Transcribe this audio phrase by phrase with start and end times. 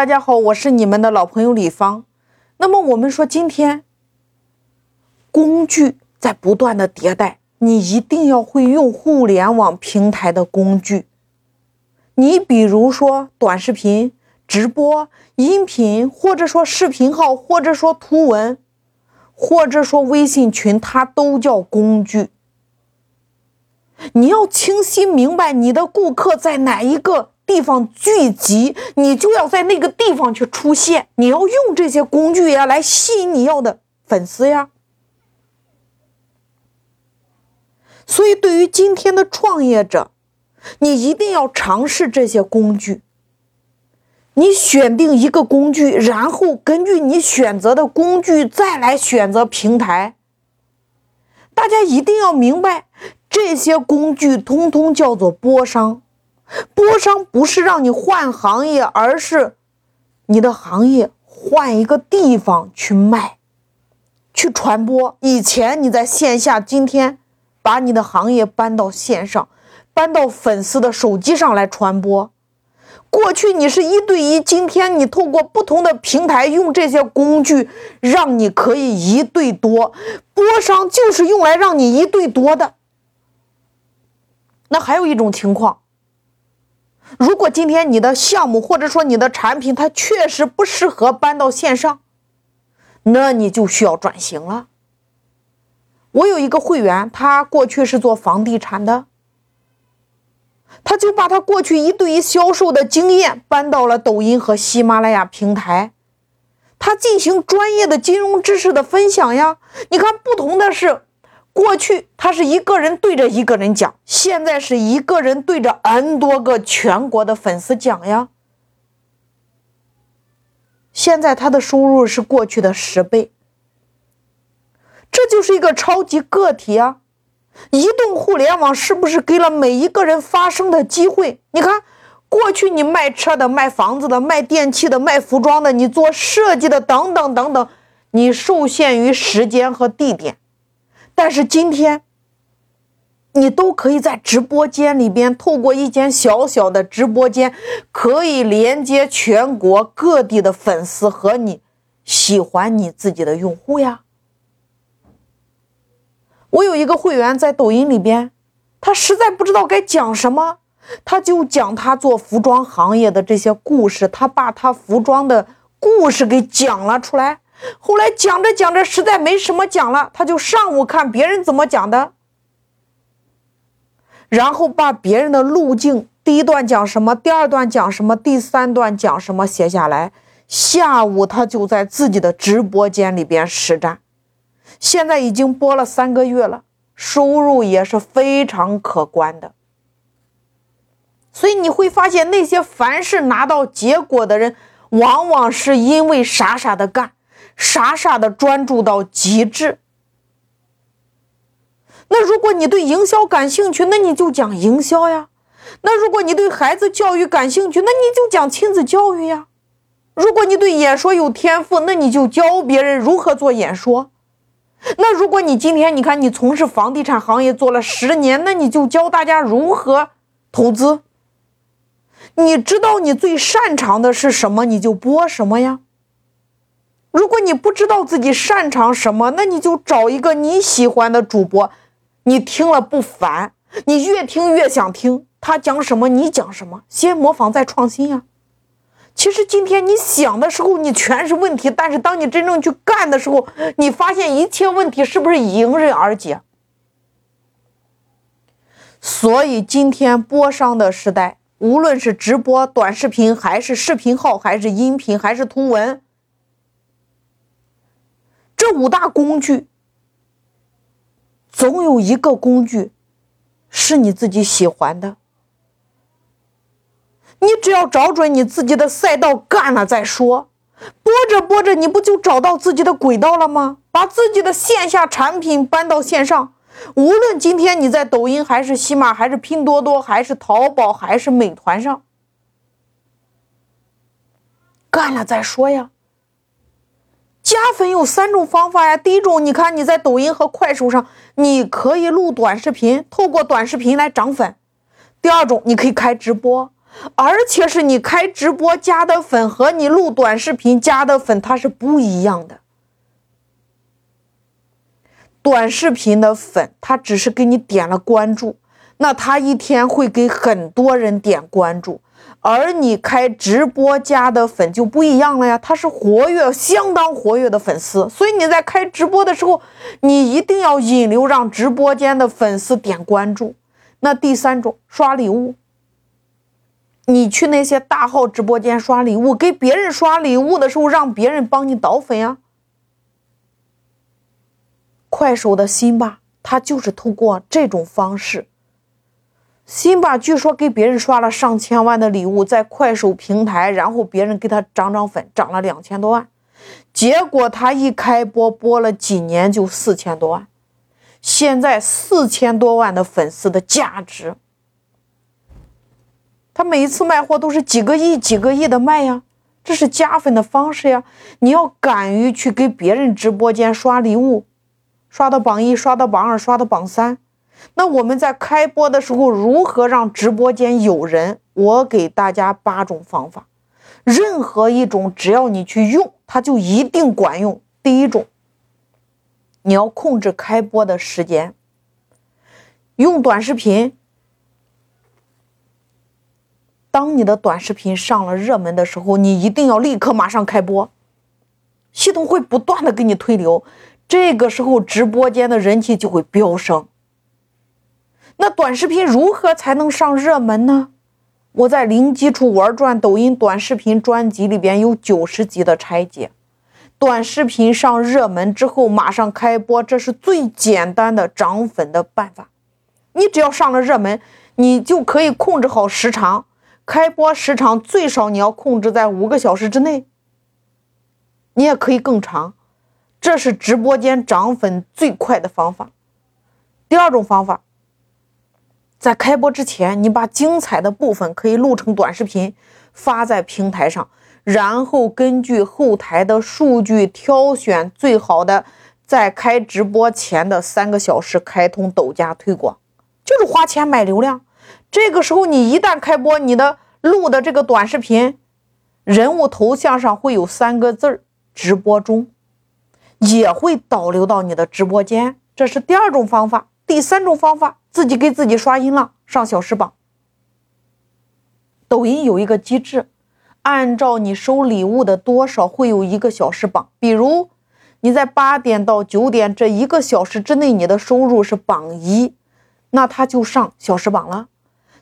[0.00, 2.06] 大家好，我是你们的老朋友李芳。
[2.56, 3.84] 那么我们说，今天
[5.30, 11.04] 工具在不断的迭代，你一定要会用互联网平台的工具。
[12.14, 14.14] 你比如说短视频、
[14.48, 18.56] 直播、音频，或者说视频号，或者说图文，
[19.34, 22.30] 或者说微信群，它都叫工具。
[24.14, 27.32] 你要清晰明白你的顾客在哪一个。
[27.50, 31.08] 地方聚集，你就要在那个地方去出现。
[31.16, 34.68] 你要用这些工具呀，来吸引你要的粉丝呀。
[38.06, 40.12] 所以，对于今天的创业者，
[40.78, 43.02] 你一定要尝试这些工具。
[44.34, 50.14] 你选定一个工具，然后根据你选择的工具再来选择平台。
[51.52, 52.86] 大家一定要明白，
[53.28, 56.00] 这些工具通通叫做播商。
[56.74, 59.56] 播商不是让你换行业，而是
[60.26, 63.38] 你的行业换一个地方去卖，
[64.34, 65.16] 去传播。
[65.20, 67.18] 以前你在线下，今天
[67.62, 69.48] 把你的行业搬到线上，
[69.94, 72.30] 搬到粉丝的手机上来传播。
[73.10, 77.68] 过去你是一对一，今天你透过不同的平台，用这些工具，
[78.00, 79.92] 让你可以一对多。
[80.32, 82.74] 播商就是用来让你一对多的。
[84.68, 85.79] 那还有一种情况。
[87.18, 92.00] 如果今天你的项目或者说你的产品它确实不适合搬到线上，
[93.02, 94.68] 那你就需要转型了。
[96.12, 99.06] 我有一个会员，他过去是做房地产的，
[100.82, 105.92] 他就把他过去一对一销售的经验搬到了抖音和喜马拉雅平台，
[106.78, 109.58] 他进行专业的金融知识的分享呀。
[109.90, 111.02] 你看，不同的是。
[111.52, 118.28] 过去他是一个人对着一个人讲，现在是一个人对着 N 多个全国的粉丝讲呀。
[120.92, 123.30] 现在他的收入是过去的十倍，
[125.10, 126.96] 这就是一个超级个体啊！
[127.70, 131.40] 移动互联网是不是给了每一个人发声的机会？
[131.52, 131.82] 你看，
[132.28, 137.68] 过去你卖车的、卖房子的、卖电器的、卖服装的，你做设计的等等等等，
[138.10, 140.38] 你受限于时间和地点。
[141.22, 142.00] 但是今天，
[143.34, 147.52] 你都可以在直播间里边，透过一间小小的直播间，
[147.92, 151.60] 可以连接全国各地的粉丝和你
[152.06, 154.00] 喜欢你自己的用户呀。
[156.48, 158.30] 我有一个会员在抖音里边，
[158.80, 160.60] 他实在不知道该讲什么，
[161.04, 165.46] 他就讲他做服装行业的这些故事，他把他服装的
[165.78, 167.40] 故事给讲了出来。
[167.78, 172.12] 后来讲着讲着，实在没什么讲了，他就上午看别人怎么讲的，
[174.28, 180.12] 然后把别人的路径，第一段讲什么，第二段讲什么，第三段讲什么写下来。
[180.48, 184.00] 下午他就在自己的直播间里边实战，
[184.80, 189.52] 现在已经播了三个月了，收入也是非常可观的。
[191.32, 194.56] 所以你会发现，那些凡是拿到结果的人，
[194.88, 197.12] 往往是因为傻傻的干。
[197.60, 199.78] 傻傻的专注到极致。
[202.08, 205.26] 那如果你对营销感兴趣，那你就讲营销呀；
[205.82, 209.44] 那如果你对孩子教育感兴趣，那你就讲亲子教育呀；
[210.14, 214.10] 如果你对演说有天赋，那你就教别人如何做演说。
[214.96, 220.08] 那如果你今天你看你从事房地产行业做了十年，那你就教大家如何
[220.50, 221.00] 投资。
[222.36, 225.80] 你知道你最擅长的是什么，你就播什么呀。
[227.10, 231.70] 如果你不知道自己擅长什么，那你就找一个你喜欢的主播，
[232.24, 233.52] 你听了不烦，
[233.86, 238.22] 你越听越想听他讲什么，你讲什么，先模仿再创新呀。
[239.12, 246.40] 其实今天你想的时候，你全是问题；但是当你真正去干的时候，你发现一切问题是不是迎刃而解？
[249.00, 256.00] 所以今天播商的时代，无论是直播、短视频，还是视频号，还是音频，还是图文。
[258.60, 259.66] 这五大工具，
[261.50, 262.92] 总有一个工具
[263.70, 265.16] 是你自己喜欢的。
[267.38, 270.50] 你只要找准你自己的赛道，干了再说。
[271.02, 273.78] 播着播着，你不就找到自己的轨道了吗？
[273.90, 276.52] 把自己的线下产品搬到线上。
[276.94, 282.02] 无论今天你在抖音，还是喜马，还是拼多多，还是淘宝，还是美团上，
[284.90, 285.88] 干了再说呀。
[287.50, 288.96] 加粉有三种方法呀。
[288.96, 291.04] 第一种，你看你在抖音和快手上，
[291.34, 294.54] 你可以录短视频，透过短视频来涨粉。
[295.20, 296.70] 第二种，你可以开直播，
[297.16, 302.60] 而且是你开直播加的粉和你录短视频加的粉，它是不一样的。
[305.42, 308.58] 短视频的粉，他只是给你点了关注，
[308.98, 312.00] 那他一天会给很多人点关注，
[312.42, 319.60] 而你开直播加的粉就不一样了呀，他是活跃、相当活跃的粉丝，所以你在开直播的时候，
[320.00, 323.54] 你一定要引流，让直播间的粉丝点关注。
[324.00, 325.54] 那第三种刷礼物，
[327.04, 332.38] 你去那些大号直播间刷礼物，给别人刷礼物的时候，让别人帮你导粉呀。
[335.10, 338.46] 快手的辛巴，他就是通过这种方式。
[339.70, 346.26] 辛巴据说给别人刷了上千万的礼物，在快手平台，然后别人给他涨涨粉，涨了两千多万。
[346.92, 350.48] 结果他一开播，播了几年就四千多万。
[351.22, 354.34] 现在四千多万的粉丝的价值，
[356.52, 359.22] 他每一次卖货都是几个亿、几个亿的卖呀，
[359.62, 361.04] 这是加粉的方式呀。
[361.38, 364.44] 你要敢于去给别人直播间刷礼物。
[365.08, 367.18] 刷到榜一，刷到榜二，刷到榜三。
[367.74, 371.40] 那我们在开播的时候，如何让直播间有人？
[371.52, 373.46] 我给大家八种方法，
[374.04, 377.60] 任何一种只要你去用，它就一定管用。
[377.82, 378.26] 第一种，
[379.62, 381.54] 你要控制开播的时间，
[382.96, 383.92] 用短视频。
[386.90, 390.90] 当你的短视频上了热门的时候，你一定要立刻马上开播，
[391.92, 393.62] 系统会不断的给你推流。
[394.08, 396.86] 这个时候，直播间的人气就会飙升。
[398.40, 400.88] 那短视频如何才能上热门呢？
[401.52, 406.30] 我在零基础玩转抖音短视频专辑里边有九十集的拆解。
[406.98, 412.48] 短视频上热门之后，马上开播，这是最简单的涨粉的办法。
[413.12, 414.18] 你只要上了热门，
[414.54, 416.46] 你就可以控制好时长，
[416.86, 420.06] 开播时长最少你要控制在五个小时之内，
[421.52, 422.54] 你也可以更长。
[423.20, 425.90] 这是直播间涨粉最快的方法。
[426.88, 427.60] 第二种方法，
[429.00, 432.54] 在开播之前，你把精彩的部分可以录成短视频，
[432.92, 434.06] 发在平台上，
[434.44, 438.66] 然后根据后台的数据挑选最好的，
[439.06, 442.76] 在开直播前的三个小时开通抖加推广，
[443.24, 444.42] 就是花钱买流量。
[444.90, 448.38] 这个时候，你一旦开播，你的录的这个短视频，
[449.04, 451.22] 人物头像上会有三个字儿
[451.54, 452.26] “直播中”。
[453.20, 456.66] 也会导流到你的直播间，这是第二种方法。
[456.90, 459.92] 第三种方法，自己给自己刷音浪，上小时榜。
[461.86, 463.08] 抖音有一个机制，
[463.62, 466.88] 按照你收礼物的多少，会有一个小时榜。
[466.98, 467.48] 比如
[468.00, 472.34] 你在八点到九点这一个小时之内，你的收入是榜一，
[472.90, 474.48] 那他就上小时榜了。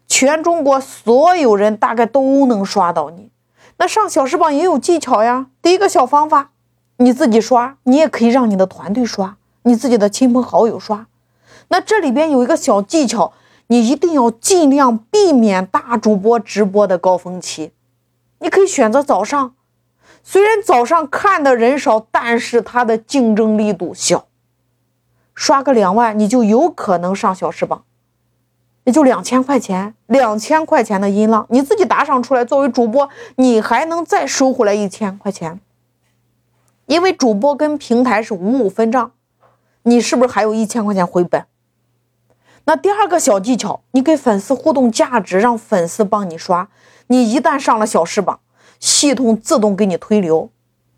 [0.07, 3.31] 全中国所有人大概都能刷到你。
[3.79, 5.47] 那上小时榜也有技巧呀。
[5.63, 6.51] 第一个小方法。
[6.99, 11.07] 你自己刷，你也可以让你的团队刷，你自己的亲朋好友刷。
[11.69, 13.33] 那这里边有一个小技巧，
[13.67, 17.73] 你一定要尽量避免大主播直播的高峰期。
[18.41, 19.55] 你可以选择早上，
[20.23, 24.27] 虽然早上看的人少，但是它的竞争力度小。
[25.35, 27.85] 刷个两万，你就有可能上小时榜，
[28.85, 35.61] 也就两千块钱，两千块钱的音浪，你自己打赏出来，作为主播，你还能再收回来一千块钱。
[36.87, 39.13] 因为主播跟平台是五五分账，
[39.83, 41.45] 你是不是还有一千块钱回本？
[42.69, 46.69] 那第二个小技巧，你给粉丝互动价值，让粉丝帮你刷。
[47.07, 48.41] 你一旦上了小翅膀，
[48.79, 50.51] 系统自动给你推流，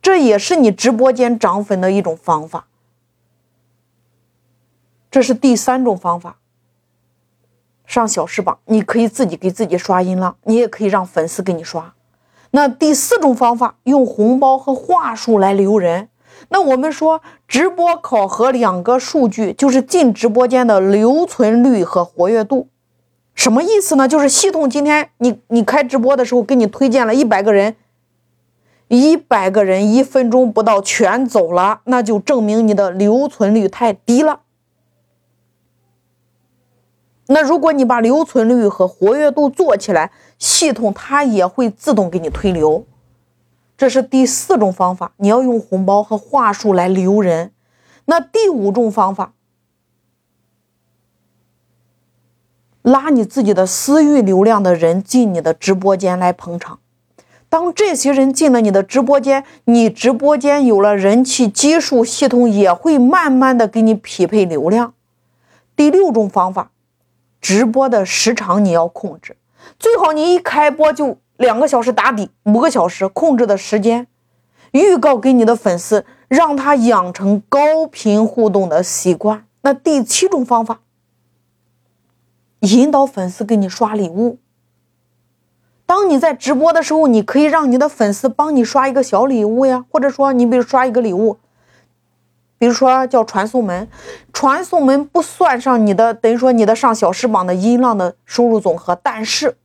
[0.02, 2.66] 这也是你直播间涨粉的一种方法。
[5.12, 6.38] 这是第三种方法，
[7.86, 11.94] 上小翅膀，你可以自己给自己刷音浪，你也可以让粉丝给你刷。
[12.50, 16.08] 那第四种方法，用红包和话术来留人。
[16.48, 22.68] 那我们说，直播考核两个数据，就是进直播间的留存率和活跃度。
[23.34, 24.08] 什么意思呢？
[24.08, 27.76] 就是系统今天你你开直播的时候，给你推荐了一百个人，
[28.88, 34.40] 一百个人一分钟不到全走了，那就证明你的留存率太低了。
[37.28, 42.84] 那如果你把留存率和活跃度做起来，系统它也会自动给你推流。
[43.80, 47.50] 这是第四种方法，你要用红包和话术来留人。
[48.04, 49.32] 那第五种方法，
[52.82, 56.80] 拉你自己的私域流量的人进你的直播间来捧场。
[57.48, 64.92] 当这些人进了你的直播间，你直播间有了人气基数，系统也会慢慢的给你匹配流量。
[65.74, 66.70] 第六种方法。
[67.40, 69.38] 直播的时长你要控制，
[69.78, 74.06] 最好你一开播就两个小时打底，五个小时控制的时间，
[74.72, 79.46] 预告给你的粉丝，让他养成高频互动的习惯。
[79.62, 80.80] 那第七种方法，
[82.60, 84.38] 引导粉丝给你刷礼物。
[85.86, 91.38] 当你在直播的时候，你可以让你的粉丝帮你刷一个小礼物呀，或者说你比如刷一个礼物，
[92.58, 93.88] 比如说叫传送门，
[94.30, 99.56] 传送门不算上你的，等于说你的上小时榜的音浪的收入总和，但是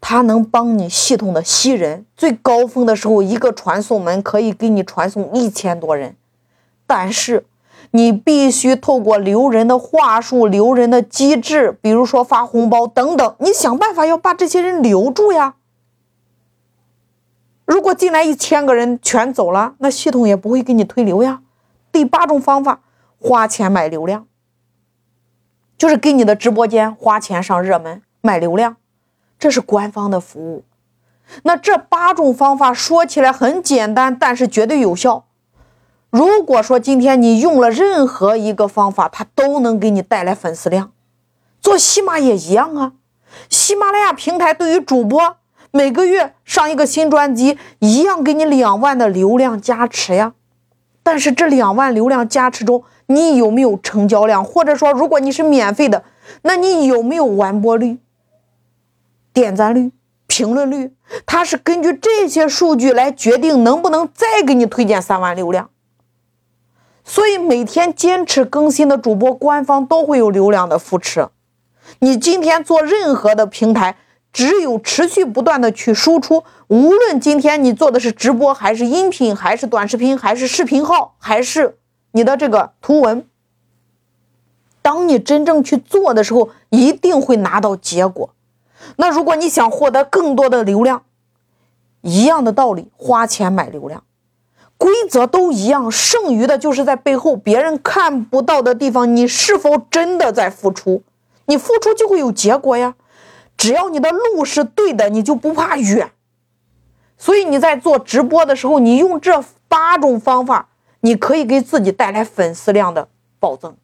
[0.00, 6.16] 它能帮你系统的吸人，最高峰的时候一个传送门可以给你传送一千多人，
[6.86, 7.46] 但是。
[7.92, 15.56] 你必须透过留人的话术、留人的机制，比如说发红包等等，你想办法要把这些人留住呀。
[17.64, 21.42] 如果进来一千个人全走了，那系统也不会给你推流呀。
[21.90, 22.80] 第八种方法，
[23.18, 24.28] 花钱买流量，
[25.76, 28.76] 就是给你的直播间花钱上热门买流量，
[29.40, 30.62] 这是官方的服务。
[31.42, 35.24] 那这八种方法说起来很简单，但是绝对有效。
[36.10, 40.92] 如果说今天你用了任何一个方法，它都能给你带来粉丝量。
[41.60, 42.92] 做喜马也一样啊，
[43.48, 45.36] 喜马拉雅平台对于主播
[45.70, 50.34] 每个月上一个新专辑，一样给你两万的流量加持呀。
[51.02, 54.44] 但是这两万流量加持中，你有没有成交量？
[54.44, 56.02] 或者说，如果你是免费的，
[56.42, 57.98] 那你有没有完播率、
[59.32, 59.92] 点赞率、
[60.26, 60.94] 评论率？
[61.26, 65.70] 它是根据这些数据来决定能不能再给你推荐三万流量。
[67.04, 71.28] 所以每天坚持更新的主播，官方都会有流量的扶持。
[71.98, 73.96] 你今天做任何的平台，
[74.32, 81.78] 只有持续不断的去输出，无论今天你做的是直播，还是音频，还是短视频，还是视频号，还是
[82.12, 83.26] 你的这个图文，
[84.80, 88.30] 当你真正去做的时候，一定会拿到结果。
[88.96, 91.02] 那如果你想获得更多的流量，
[92.02, 94.04] 一样的道理，花钱买流量。
[94.78, 101.02] 规则都一样，剩余的就是在背后别人看不到的地方，你是否真的在付出？
[101.44, 102.94] 你付出就会有结果呀。
[103.58, 106.12] 只要你的路是对的，你就不怕远。
[107.18, 110.70] 所以你在做直播的时候，你用这八种方法，
[111.00, 113.08] 你可以给自己带来粉丝量的
[113.38, 113.76] 暴增。